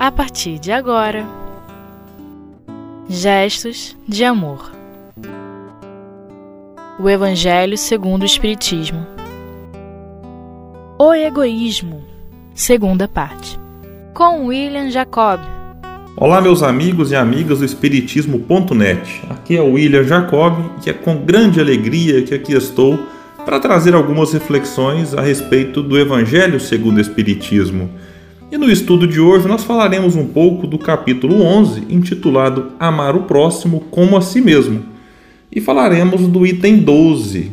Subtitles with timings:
[0.00, 1.26] a partir de agora.
[3.06, 4.72] Gestos de amor.
[6.98, 9.06] O Evangelho segundo o Espiritismo.
[10.98, 12.02] O egoísmo,
[12.54, 13.60] segunda parte.
[14.14, 15.38] Com William Jacob.
[16.16, 19.20] Olá, meus amigos e amigas do Espiritismo.net.
[19.28, 22.98] Aqui é o William Jacob e é com grande alegria que aqui estou
[23.44, 27.90] para trazer algumas reflexões a respeito do Evangelho segundo o Espiritismo.
[28.50, 33.22] E no estudo de hoje nós falaremos um pouco do capítulo 11, intitulado Amar o
[33.22, 34.84] Próximo como a si mesmo.
[35.52, 37.52] E falaremos do item 12,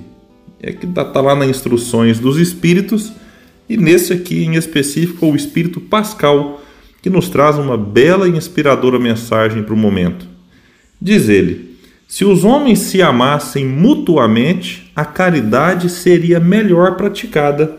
[0.60, 3.14] é que está lá nas instruções dos Espíritos,
[3.70, 6.64] e nesse aqui em específico o Espírito Pascal,
[7.00, 10.28] que nos traz uma bela e inspiradora mensagem para o momento.
[11.00, 11.78] Diz ele:
[12.08, 17.78] Se os homens se amassem mutuamente, a caridade seria melhor praticada,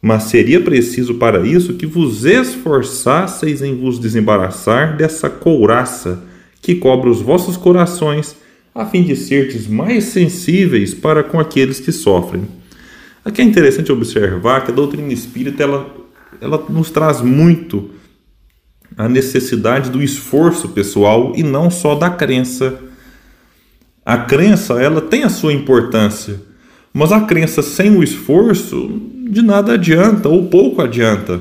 [0.00, 6.22] mas seria preciso para isso que vos esforçasseis em vos desembaraçar dessa couraça
[6.62, 8.36] que cobre os vossos corações,
[8.74, 12.46] a fim de serdes mais sensíveis para com aqueles que sofrem.
[13.24, 15.94] Aqui é interessante observar que a doutrina espírita ela,
[16.40, 17.90] ela nos traz muito
[18.96, 22.80] a necessidade do esforço pessoal e não só da crença.
[24.04, 26.40] A crença ela tem a sua importância,
[26.92, 31.40] mas a crença sem o esforço de nada adianta ou pouco adianta.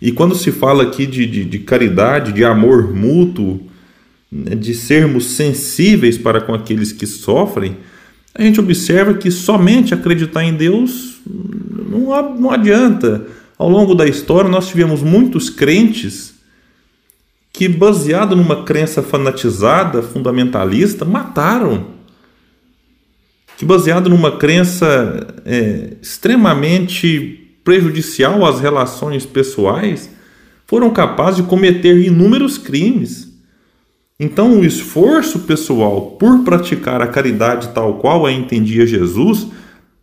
[0.00, 3.60] E quando se fala aqui de, de, de caridade, de amor mútuo,
[4.30, 7.76] né, de sermos sensíveis para com aqueles que sofrem,
[8.34, 13.26] a gente observa que somente acreditar em Deus não, não adianta.
[13.58, 16.34] Ao longo da história, nós tivemos muitos crentes
[17.52, 21.99] que, baseado numa crença fanatizada, fundamentalista, mataram.
[23.60, 30.08] Que, baseado numa crença é, extremamente prejudicial às relações pessoais,
[30.66, 33.30] foram capazes de cometer inúmeros crimes.
[34.18, 39.48] Então, o esforço pessoal por praticar a caridade tal qual a entendia Jesus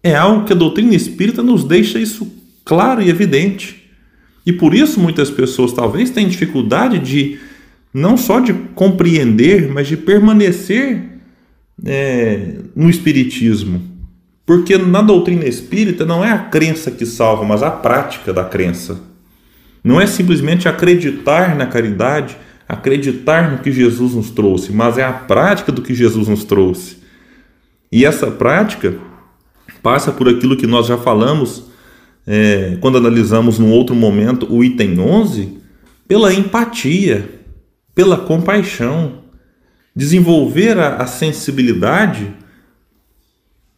[0.04, 2.32] é algo que a doutrina espírita nos deixa isso
[2.64, 3.90] claro e evidente.
[4.46, 7.40] E por isso muitas pessoas talvez tenham dificuldade de
[7.92, 11.17] não só de compreender, mas de permanecer
[11.86, 13.82] é, no espiritismo.
[14.46, 19.00] Porque na doutrina espírita não é a crença que salva, mas a prática da crença.
[19.84, 25.14] Não é simplesmente acreditar na caridade, acreditar no que Jesus nos trouxe, mas é a
[25.14, 26.98] prática do que Jesus nos trouxe.
[27.92, 28.98] E essa prática
[29.82, 31.66] passa por aquilo que nós já falamos
[32.26, 35.58] é, quando analisamos num outro momento o item 11,
[36.08, 37.30] pela empatia,
[37.96, 39.24] pela compaixão,
[39.98, 42.32] desenvolver a, a sensibilidade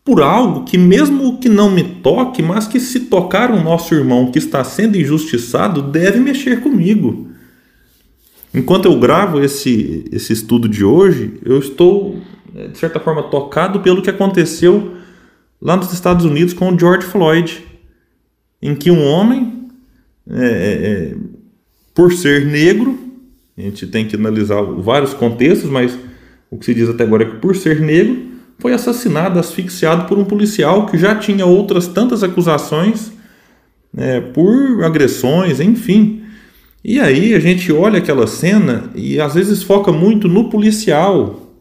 [0.03, 4.30] por algo que, mesmo que não me toque, mas que se tocar o nosso irmão
[4.30, 7.30] que está sendo injustiçado, deve mexer comigo.
[8.53, 12.19] Enquanto eu gravo esse, esse estudo de hoje, eu estou,
[12.69, 14.97] de certa forma, tocado pelo que aconteceu
[15.62, 17.63] lá nos Estados Unidos com o George Floyd,
[18.62, 19.69] em que um homem,
[20.30, 21.16] é, é,
[21.94, 23.00] por ser negro,
[23.57, 25.97] a gente tem que analisar vários contextos, mas
[26.52, 28.30] o que se diz até agora é que por ser negro,
[28.60, 33.12] foi assassinado, asfixiado por um policial que já tinha outras tantas acusações
[33.98, 36.24] é, por agressões, enfim.
[36.84, 41.54] E aí a gente olha aquela cena e às vezes foca muito no policial.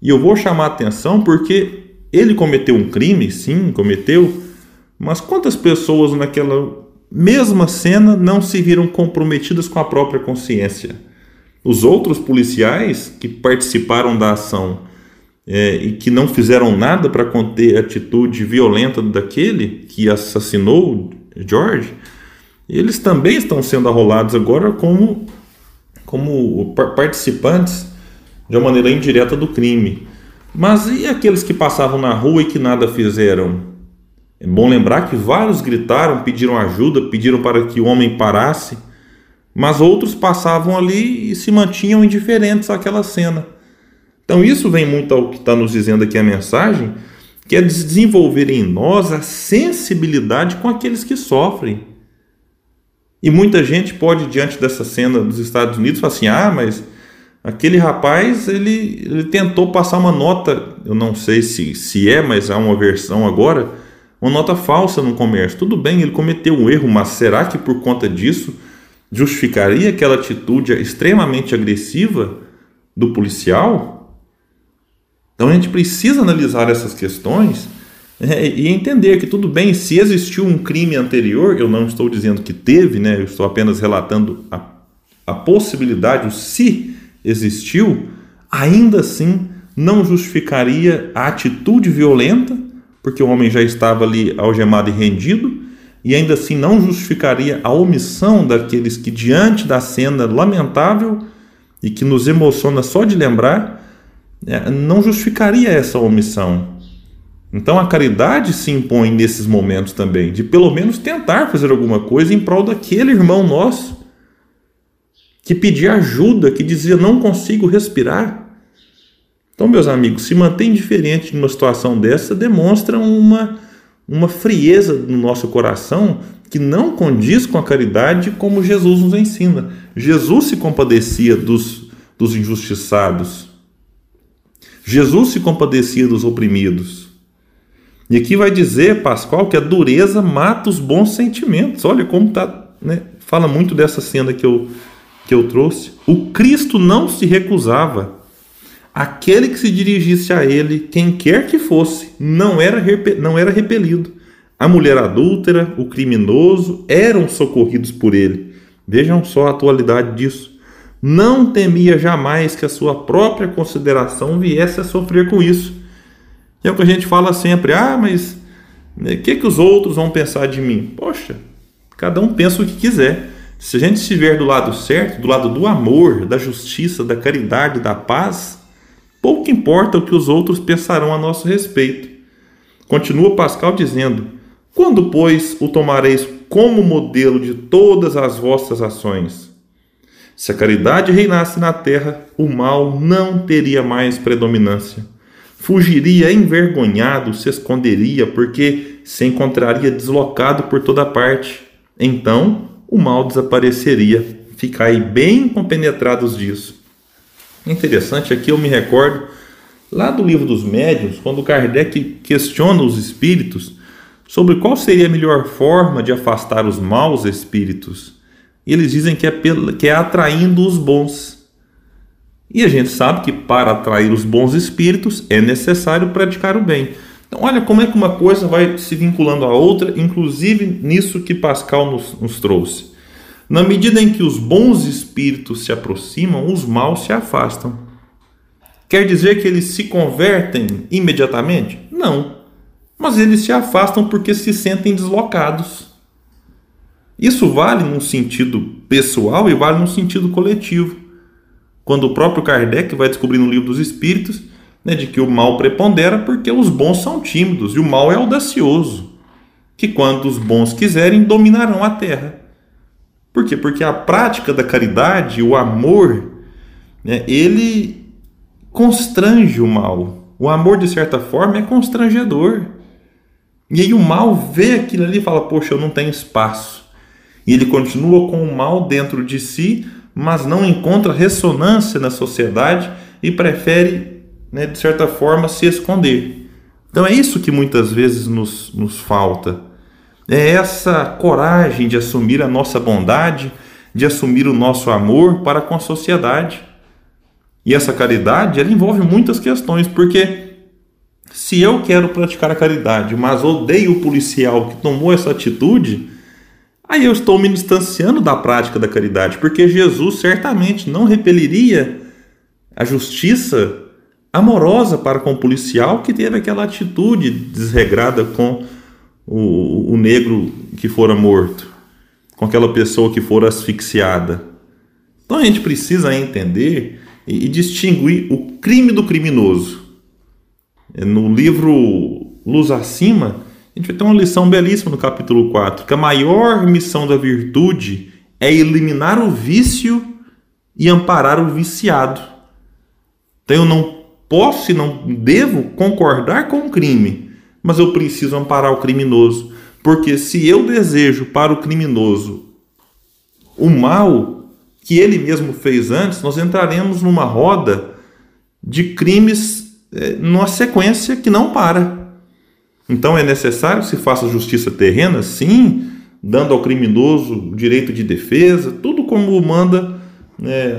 [0.00, 4.42] E eu vou chamar a atenção porque ele cometeu um crime, sim, cometeu,
[4.98, 10.96] mas quantas pessoas naquela mesma cena não se viram comprometidas com a própria consciência?
[11.68, 14.84] Os outros policiais que participaram da ação
[15.46, 21.92] é, e que não fizeram nada para conter a atitude violenta daquele que assassinou George,
[22.66, 25.26] eles também estão sendo arrolados agora como,
[26.06, 27.86] como participantes
[28.48, 30.08] de uma maneira indireta do crime.
[30.54, 33.60] Mas e aqueles que passavam na rua e que nada fizeram?
[34.40, 38.87] É bom lembrar que vários gritaram, pediram ajuda, pediram para que o homem parasse,
[39.58, 43.44] mas outros passavam ali e se mantinham indiferentes àquela cena.
[44.24, 46.94] Então, isso vem muito ao que está nos dizendo aqui a mensagem,
[47.44, 51.88] que é desenvolver em nós a sensibilidade com aqueles que sofrem.
[53.20, 56.84] E muita gente pode, diante dessa cena dos Estados Unidos, falar assim: ah, mas
[57.42, 62.48] aquele rapaz ele, ele tentou passar uma nota, eu não sei se, se é, mas
[62.48, 63.68] há uma versão agora,
[64.22, 65.58] uma nota falsa no comércio.
[65.58, 68.54] Tudo bem, ele cometeu um erro, mas será que por conta disso
[69.10, 72.38] justificaria aquela atitude extremamente agressiva
[72.96, 74.20] do policial?
[75.34, 77.68] Então a gente precisa analisar essas questões
[78.20, 82.42] é, e entender que tudo bem, se existiu um crime anterior, eu não estou dizendo
[82.42, 84.78] que teve, né, eu estou apenas relatando a
[85.28, 88.08] a possibilidade, o se existiu,
[88.50, 89.46] ainda assim
[89.76, 92.56] não justificaria a atitude violenta,
[93.02, 95.64] porque o homem já estava ali algemado e rendido,
[96.04, 101.18] e ainda assim não justificaria a omissão daqueles que, diante da cena lamentável
[101.82, 103.84] e que nos emociona só de lembrar,
[104.46, 106.78] é, não justificaria essa omissão.
[107.52, 112.32] Então a caridade se impõe nesses momentos também, de pelo menos tentar fazer alguma coisa
[112.32, 113.98] em prol daquele irmão nosso
[115.42, 118.46] que pedia ajuda, que dizia não consigo respirar.
[119.54, 123.58] Então, meus amigos, se manter indiferente numa situação dessa demonstra uma,
[124.08, 129.70] uma frieza no nosso coração que não condiz com a caridade como Jesus nos ensina.
[129.94, 133.48] Jesus se compadecia dos, dos injustiçados.
[134.84, 137.08] Jesus se compadecia dos oprimidos.
[138.08, 141.84] E aqui vai dizer, Pascoal, que a dureza mata os bons sentimentos.
[141.84, 143.02] Olha como tá, né?
[143.18, 144.68] Fala muito dessa cena que eu,
[145.26, 145.90] que eu trouxe.
[146.06, 148.17] O Cristo não se recusava.
[148.98, 152.82] Aquele que se dirigisse a ele, quem quer que fosse, não era,
[153.20, 154.12] não era repelido.
[154.58, 158.54] A mulher adúltera, o criminoso, eram socorridos por ele.
[158.86, 160.58] Vejam só a atualidade disso.
[161.00, 165.78] Não temia jamais que a sua própria consideração viesse a sofrer com isso
[166.64, 168.36] é o que a gente fala sempre: ah, mas
[168.96, 170.92] o né, que, que os outros vão pensar de mim?
[170.96, 171.36] Poxa,
[171.96, 173.30] cada um pensa o que quiser.
[173.58, 177.80] Se a gente estiver do lado certo, do lado do amor, da justiça, da caridade,
[177.80, 178.58] da paz,
[179.20, 182.08] pouco importa o que os outros pensarão a nosso respeito.
[182.86, 184.26] Continua Pascal dizendo:
[184.74, 189.48] Quando, pois, o tomareis como modelo de todas as vossas ações?
[190.34, 195.04] Se a caridade reinasse na terra, o mal não teria mais predominância
[195.58, 201.60] fugiria envergonhado, se esconderia, porque se encontraria deslocado por toda parte.
[201.98, 204.38] Então o mal desapareceria.
[204.56, 206.77] Ficai bem compenetrados disso.
[207.68, 209.26] Interessante, aqui eu me recordo
[209.92, 213.76] lá do livro dos médiuns, quando Kardec questiona os espíritos
[214.26, 218.14] sobre qual seria a melhor forma de afastar os maus espíritos.
[218.66, 219.32] E eles dizem que é,
[219.78, 221.46] que é atraindo os bons.
[222.52, 226.90] E a gente sabe que para atrair os bons espíritos é necessário praticar o bem.
[227.26, 231.34] Então, olha como é que uma coisa vai se vinculando à outra, inclusive nisso que
[231.34, 232.97] Pascal nos, nos trouxe.
[233.48, 237.78] Na medida em que os bons espíritos se aproximam, os maus se afastam.
[238.88, 241.78] Quer dizer que eles se convertem imediatamente?
[241.90, 242.38] Não.
[242.98, 245.88] Mas eles se afastam porque se sentem deslocados.
[247.18, 251.08] Isso vale num sentido pessoal e vale num sentido coletivo
[251.88, 254.42] quando o próprio Kardec vai descobrir no livro dos Espíritos
[254.84, 258.14] né, de que o mal prepondera porque os bons são tímidos e o mal é
[258.14, 259.14] audacioso,
[259.74, 262.37] que quando os bons quiserem dominarão a terra.
[263.38, 263.56] Por quê?
[263.56, 266.24] Porque a prática da caridade, o amor,
[267.04, 268.12] né, ele
[268.72, 270.34] constrange o mal.
[270.36, 272.62] O amor, de certa forma, é constrangedor.
[273.70, 276.84] E aí o mal vê aquilo ali e fala: Poxa, eu não tenho espaço.
[277.46, 282.90] E ele continua com o mal dentro de si, mas não encontra ressonância na sociedade
[283.22, 286.50] e prefere, né, de certa forma, se esconder.
[286.90, 289.67] Então é isso que muitas vezes nos, nos falta.
[290.28, 293.50] É essa coragem de assumir a nossa bondade,
[293.94, 296.62] de assumir o nosso amor para com a sociedade.
[297.64, 300.54] E essa caridade, ela envolve muitas questões, porque
[301.32, 306.10] se eu quero praticar a caridade, mas odeio o policial que tomou essa atitude,
[306.88, 312.00] Aí eu estou me distanciando da prática da caridade, porque Jesus certamente não repeliria
[312.74, 313.82] a justiça
[314.32, 318.64] amorosa para com o policial que teve aquela atitude desregrada com
[319.28, 321.68] o, o negro que fora morto,
[322.36, 324.42] com aquela pessoa que fora asfixiada.
[325.24, 329.86] Então a gente precisa entender e, e distinguir o crime do criminoso.
[330.96, 333.44] No livro Luz Acima,
[333.76, 337.16] a gente vai ter uma lição belíssima no capítulo 4, que a maior missão da
[337.16, 340.14] virtude é eliminar o vício
[340.74, 342.22] e amparar o viciado.
[343.44, 347.27] Então eu não posso e não devo concordar com o crime,
[347.62, 352.46] mas eu preciso amparar o criminoso, porque se eu desejo para o criminoso
[353.56, 354.50] o mal
[354.82, 357.90] que ele mesmo fez antes, nós entraremos numa roda
[358.62, 361.98] de crimes é, numa sequência que não para.
[362.88, 365.90] Então é necessário que se faça justiça terrena, sim,
[366.22, 369.98] dando ao criminoso o direito de defesa, tudo como manda
[370.42, 370.78] é,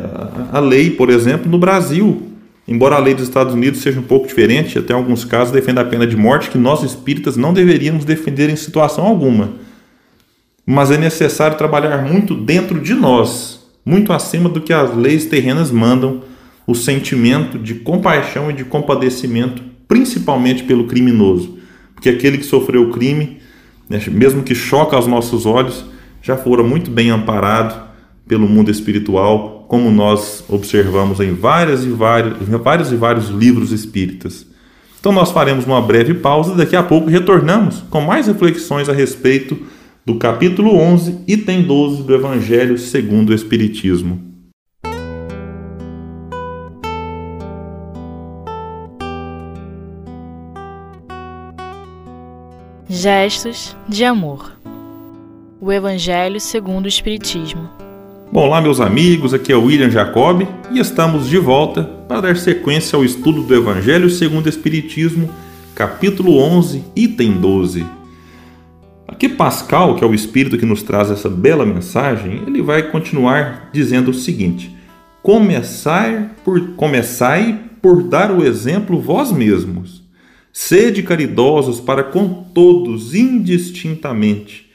[0.52, 2.29] a lei, por exemplo, no Brasil.
[2.70, 5.86] Embora a lei dos Estados Unidos seja um pouco diferente, até alguns casos defende a
[5.86, 9.54] pena de morte, que nós espíritas não deveríamos defender em situação alguma.
[10.64, 15.72] Mas é necessário trabalhar muito dentro de nós muito acima do que as leis terrenas
[15.72, 16.22] mandam,
[16.68, 21.58] o sentimento de compaixão e de compadecimento, principalmente pelo criminoso,
[21.96, 23.40] porque aquele que sofreu o crime,
[23.90, 25.86] né, mesmo que choca aos nossos olhos,
[26.22, 27.89] já fora muito bem amparado
[28.30, 34.46] pelo mundo espiritual, como nós observamos em várias e vários, vários e vários livros espíritas.
[35.00, 38.94] Então nós faremos uma breve pausa e daqui a pouco retornamos com mais reflexões a
[38.94, 39.58] respeito
[40.06, 44.22] do capítulo 11, item 12 do Evangelho segundo o Espiritismo.
[52.88, 54.52] Gestos de amor.
[55.60, 57.89] O Evangelho segundo o Espiritismo.
[58.32, 62.38] Bom, lá meus amigos, aqui é o William Jacob e estamos de volta para dar
[62.38, 65.28] sequência ao estudo do Evangelho segundo o Espiritismo,
[65.74, 67.84] capítulo 11, item 12.
[69.08, 73.72] Aqui Pascal, que é o espírito que nos traz essa bela mensagem, ele vai continuar
[73.74, 74.78] dizendo o seguinte:
[75.24, 80.04] Começai por começai por dar o exemplo vós mesmos.
[80.54, 84.69] Sede caridosos para com todos indistintamente.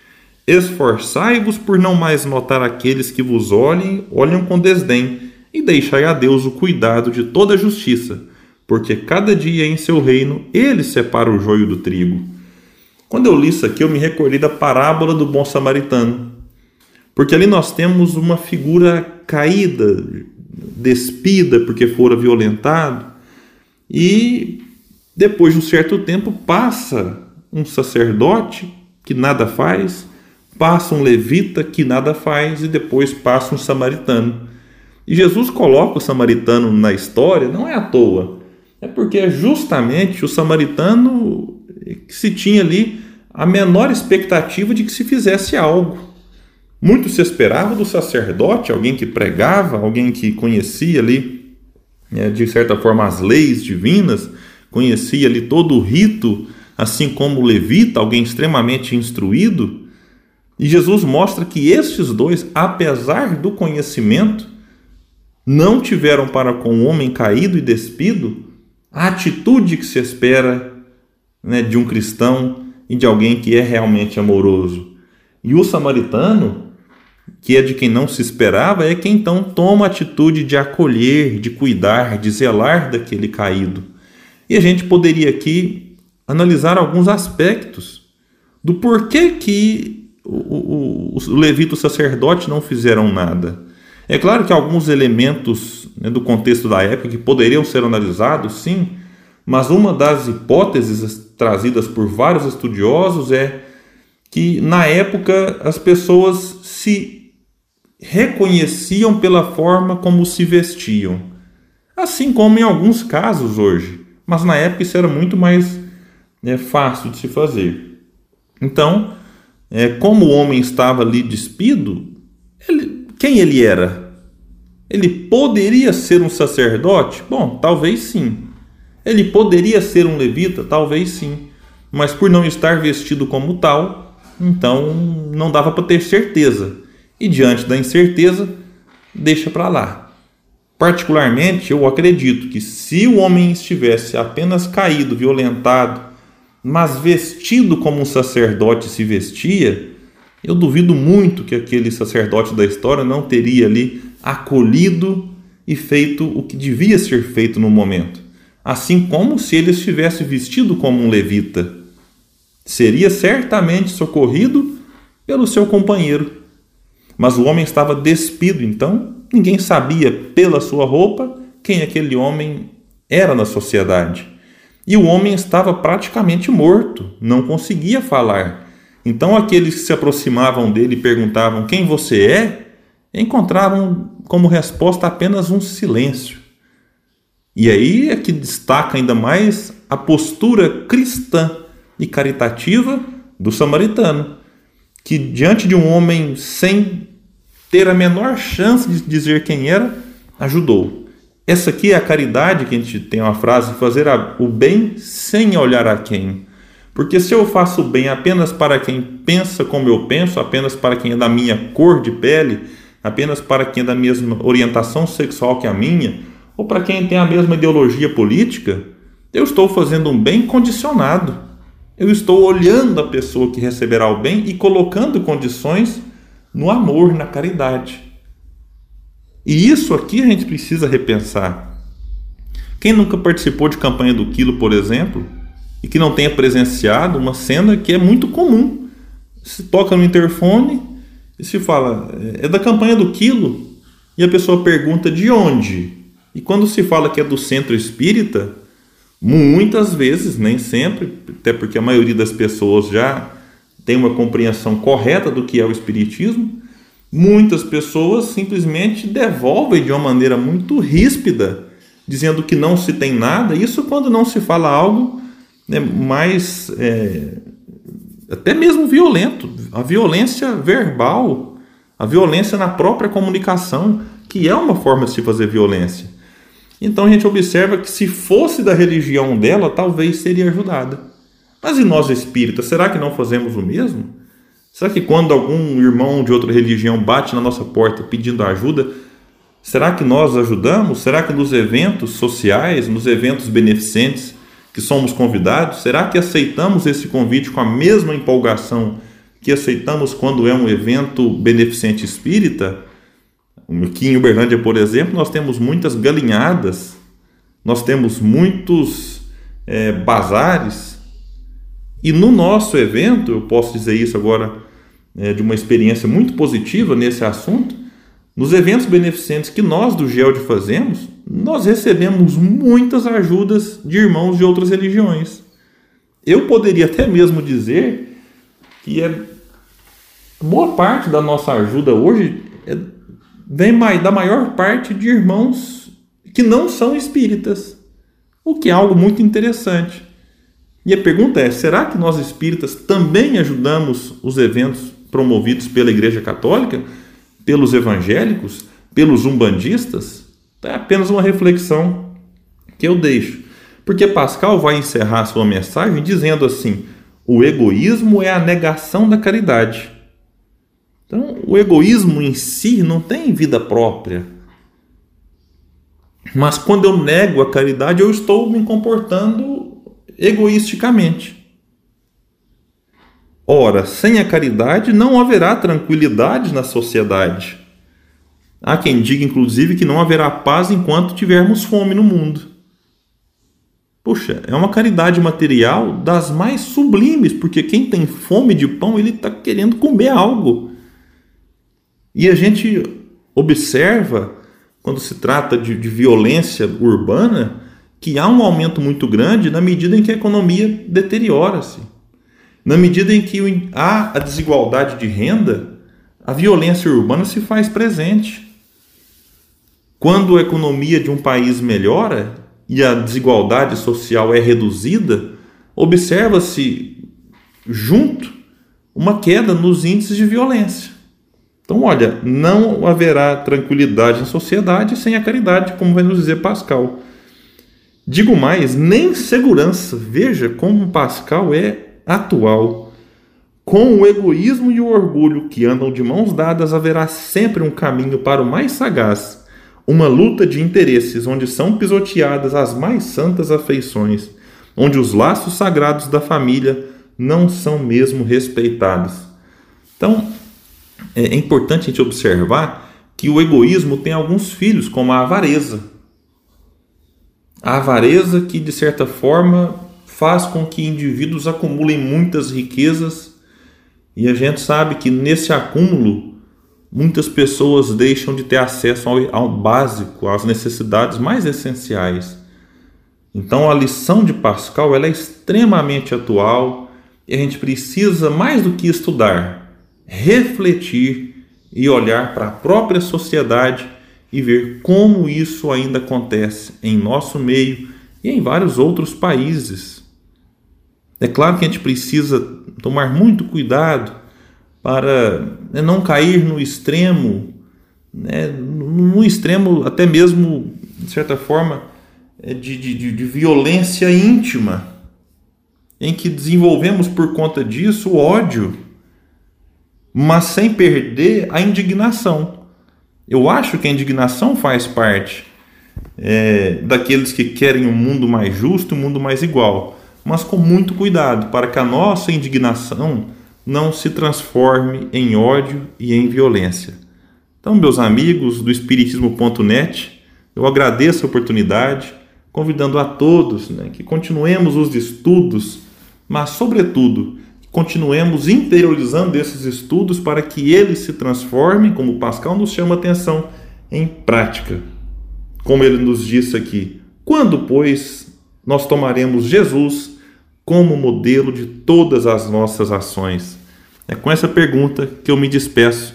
[0.46, 6.12] Esforçai-vos por não mais notar aqueles que vos olhem, olham com desdém e deixai a
[6.12, 8.22] Deus o cuidado de toda a justiça,
[8.66, 12.22] porque cada dia em seu reino ele separa o joio do trigo.
[13.08, 16.32] Quando eu li isso aqui, eu me recordei da parábola do bom samaritano,
[17.14, 20.04] porque ali nós temos uma figura caída,
[20.76, 23.06] despida porque fora violentado,
[23.88, 24.62] e
[25.16, 27.22] depois de um certo tempo passa
[27.52, 28.68] um sacerdote
[29.04, 30.06] que nada faz,
[30.58, 34.48] passa um levita que nada faz e depois passa um samaritano.
[35.06, 38.38] E Jesus coloca o samaritano na história não é à toa,
[38.80, 41.60] é porque é justamente o samaritano
[42.06, 43.00] que se tinha ali
[43.32, 45.98] a menor expectativa de que se fizesse algo.
[46.80, 51.56] Muito se esperava do sacerdote, alguém que pregava, alguém que conhecia ali,
[52.10, 54.30] né, de certa forma, as leis divinas,
[54.70, 56.46] conhecia ali todo o rito,
[56.76, 59.83] assim como o levita, alguém extremamente instruído.
[60.58, 64.48] E Jesus mostra que estes dois, apesar do conhecimento,
[65.46, 68.44] não tiveram para com o homem caído e despido
[68.90, 70.72] a atitude que se espera
[71.42, 74.94] né, de um cristão e de alguém que é realmente amoroso.
[75.42, 76.72] E o samaritano,
[77.40, 81.40] que é de quem não se esperava, é quem então toma a atitude de acolher,
[81.40, 83.82] de cuidar, de zelar daquele caído.
[84.48, 85.96] E a gente poderia aqui
[86.26, 88.04] analisar alguns aspectos
[88.62, 93.62] do porquê que o, o, o levita o sacerdote não fizeram nada.
[94.08, 98.90] É claro que alguns elementos né, do contexto da época que poderiam ser analisados, sim,
[99.46, 103.64] mas uma das hipóteses trazidas por vários estudiosos é
[104.30, 107.32] que na época as pessoas se
[108.00, 111.20] reconheciam pela forma como se vestiam,
[111.96, 115.78] assim como em alguns casos hoje, mas na época isso era muito mais
[116.42, 118.00] né, fácil de se fazer.
[118.60, 119.14] Então,
[119.76, 122.06] é, como o homem estava ali despido,
[122.68, 124.14] ele, quem ele era?
[124.88, 127.24] Ele poderia ser um sacerdote?
[127.28, 128.44] Bom, talvez sim.
[129.04, 130.62] Ele poderia ser um levita?
[130.62, 131.48] Talvez sim.
[131.90, 134.94] Mas por não estar vestido como tal, então
[135.34, 136.76] não dava para ter certeza.
[137.18, 138.48] E diante da incerteza,
[139.12, 140.12] deixa para lá.
[140.78, 146.13] Particularmente, eu acredito que se o homem estivesse apenas caído, violentado,
[146.64, 149.90] mas vestido como um sacerdote se vestia,
[150.42, 155.28] eu duvido muito que aquele sacerdote da história não teria ali acolhido
[155.66, 158.18] e feito o que devia ser feito no momento,
[158.64, 161.70] assim como se ele estivesse vestido como um levita.
[162.64, 164.78] Seria certamente socorrido
[165.26, 166.44] pelo seu companheiro.
[167.16, 172.70] Mas o homem estava despido, então ninguém sabia pela sua roupa quem aquele homem
[173.08, 174.33] era na sociedade.
[174.86, 178.68] E o homem estava praticamente morto, não conseguia falar.
[179.04, 182.66] Então aqueles que se aproximavam dele e perguntavam quem você é,
[183.12, 186.38] encontravam como resposta apenas um silêncio.
[187.56, 191.58] E aí é que destaca ainda mais a postura cristã
[191.98, 193.00] e caritativa
[193.38, 194.38] do samaritano,
[195.04, 197.08] que diante de um homem sem
[197.70, 199.96] ter a menor chance de dizer quem era,
[200.38, 201.03] ajudou.
[201.46, 204.06] Essa aqui é a caridade que a gente tem uma frase, fazer
[204.38, 206.46] o bem sem olhar a quem.
[206.94, 211.12] Porque se eu faço bem apenas para quem pensa como eu penso, apenas para quem
[211.12, 212.60] é da minha cor de pele,
[213.02, 216.20] apenas para quem é da mesma orientação sexual que a minha,
[216.56, 218.82] ou para quem tem a mesma ideologia política,
[219.30, 221.36] eu estou fazendo um bem condicionado.
[221.98, 226.00] Eu estou olhando a pessoa que receberá o bem e colocando condições
[226.54, 228.03] no amor, na caridade.
[229.46, 231.78] E isso aqui a gente precisa repensar.
[232.80, 235.24] Quem nunca participou de campanha do quilo, por exemplo,
[235.82, 238.88] e que não tenha presenciado uma cena que é muito comum.
[239.42, 240.80] Se toca no interfone
[241.38, 243.74] e se fala, é da campanha do quilo,
[244.16, 245.92] e a pessoa pergunta de onde.
[246.34, 248.52] E quando se fala que é do centro espírita,
[249.20, 253.30] muitas vezes, nem sempre, até porque a maioria das pessoas já
[253.84, 256.62] tem uma compreensão correta do que é o espiritismo,
[257.16, 261.68] muitas pessoas simplesmente devolvem de uma maneira muito ríspida,
[262.08, 263.54] dizendo que não se tem nada.
[263.54, 265.22] Isso quando não se fala algo
[265.68, 267.38] né, mais é,
[268.28, 271.56] até mesmo violento, a violência verbal,
[271.96, 276.10] a violência na própria comunicação, que é uma forma de se fazer violência.
[276.80, 280.98] Então a gente observa que se fosse da religião dela, talvez seria ajudada.
[281.62, 284.23] Mas e nós espíritas, será que não fazemos o mesmo?
[284.74, 288.88] Será que quando algum irmão de outra religião bate na nossa porta pedindo ajuda,
[289.62, 290.98] será que nós ajudamos?
[290.98, 294.34] Será que nos eventos sociais, nos eventos beneficentes
[294.72, 298.98] que somos convidados, será que aceitamos esse convite com a mesma empolgação
[299.40, 302.80] que aceitamos quando é um evento beneficente espírita?
[303.84, 306.96] Aqui em Uberlândia, por exemplo, nós temos muitas galinhadas,
[307.64, 309.20] nós temos muitos
[309.68, 310.93] é, bazares,
[312.04, 314.58] e no nosso evento, eu posso dizer isso agora
[315.16, 317.74] é, de uma experiência muito positiva nesse assunto,
[318.36, 324.44] nos eventos beneficentes que nós do GELD fazemos, nós recebemos muitas ajudas de irmãos de
[324.44, 325.42] outras religiões.
[326.26, 328.18] Eu poderia até mesmo dizer
[328.82, 329.22] que é
[330.42, 332.76] boa parte da nossa ajuda hoje é
[333.46, 335.90] vem da maior parte de irmãos
[336.34, 337.78] que não são espíritas,
[338.44, 340.13] o que é algo muito interessante.
[340.84, 346.20] E a pergunta é: será que nós espíritas também ajudamos os eventos promovidos pela Igreja
[346.20, 346.82] Católica,
[347.44, 350.24] pelos evangélicos, pelos umbandistas?
[350.62, 352.14] É apenas uma reflexão
[352.78, 353.44] que eu deixo.
[353.84, 356.84] Porque Pascal vai encerrar sua mensagem dizendo assim:
[357.26, 359.90] o egoísmo é a negação da caridade.
[361.06, 364.26] Então, o egoísmo em si não tem vida própria.
[366.34, 369.63] Mas quando eu nego a caridade, eu estou me comportando
[370.18, 371.44] egoisticamente.
[373.46, 377.58] Ora, sem a caridade não haverá tranquilidade na sociedade.
[378.62, 382.40] Há quem diga, inclusive, que não haverá paz enquanto tivermos fome no mundo.
[384.02, 389.10] Puxa, é uma caridade material das mais sublimes, porque quem tem fome de pão, ele
[389.10, 390.72] está querendo comer algo.
[392.14, 392.82] E a gente
[393.34, 394.34] observa,
[394.82, 397.63] quando se trata de, de violência urbana,
[398.04, 401.78] que há um aumento muito grande na medida em que a economia deteriora-se.
[402.62, 405.78] Na medida em que há a desigualdade de renda,
[406.22, 408.46] a violência urbana se faz presente.
[409.98, 412.34] Quando a economia de um país melhora
[412.68, 415.30] e a desigualdade social é reduzida,
[415.74, 417.08] observa-se
[417.66, 418.30] junto
[418.94, 420.90] uma queda nos índices de violência.
[421.64, 426.98] Então, olha, não haverá tranquilidade em sociedade sem a caridade, como vai nos dizer Pascal.
[428.06, 429.96] Digo mais, nem segurança.
[429.96, 432.92] Veja como Pascal é atual.
[433.64, 438.18] Com o egoísmo e o orgulho que andam de mãos dadas, haverá sempre um caminho
[438.18, 439.42] para o mais sagaz,
[439.86, 444.28] uma luta de interesses onde são pisoteadas as mais santas afeições,
[444.76, 446.84] onde os laços sagrados da família
[447.16, 449.14] não são mesmo respeitados.
[449.96, 450.28] Então,
[451.16, 455.93] é importante a gente observar que o egoísmo tem alguns filhos, como a avareza.
[457.64, 459.74] A avareza que, de certa forma,
[460.04, 463.36] faz com que indivíduos acumulem muitas riquezas
[464.14, 466.34] e a gente sabe que nesse acúmulo
[466.92, 472.36] muitas pessoas deixam de ter acesso ao, ao básico, às necessidades mais essenciais.
[473.34, 476.92] Então a lição de Pascal ela é extremamente atual
[477.26, 479.74] e a gente precisa mais do que estudar,
[480.04, 483.88] refletir e olhar para a própria sociedade
[484.34, 487.88] e ver como isso ainda acontece em nosso meio
[488.22, 490.02] e em vários outros países.
[491.20, 492.40] É claro que a gente precisa
[492.82, 494.12] tomar muito cuidado
[494.82, 495.40] para
[495.72, 497.54] né, não cair no extremo,
[498.12, 501.84] né, no extremo até mesmo, de certa forma,
[502.42, 504.88] é, de, de, de violência íntima,
[506.00, 508.84] em que desenvolvemos por conta disso o ódio
[510.16, 512.63] mas sem perder a indignação.
[513.28, 515.44] Eu acho que a indignação faz parte
[516.18, 520.94] é, daqueles que querem um mundo mais justo, um mundo mais igual, mas com muito
[520.94, 523.26] cuidado para que a nossa indignação
[523.66, 526.94] não se transforme em ódio e em violência.
[527.60, 530.20] Então, meus amigos do Espiritismo.net,
[530.54, 532.12] eu agradeço a oportunidade,
[532.52, 535.80] convidando a todos né, que continuemos os estudos,
[536.28, 537.38] mas, sobretudo,
[537.74, 543.48] continuemos interiorizando esses estudos para que eles se transformem, como Pascal nos chama a atenção,
[543.90, 544.80] em prática.
[545.64, 548.32] Como ele nos disse aqui, quando, pois,
[548.64, 550.12] nós tomaremos Jesus
[550.64, 553.58] como modelo de todas as nossas ações?
[554.06, 556.14] É com essa pergunta que eu me despeço,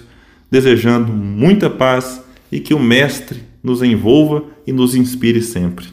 [0.49, 5.87] desejando muita paz e que o Mestre nos envolva e nos inspire sempre.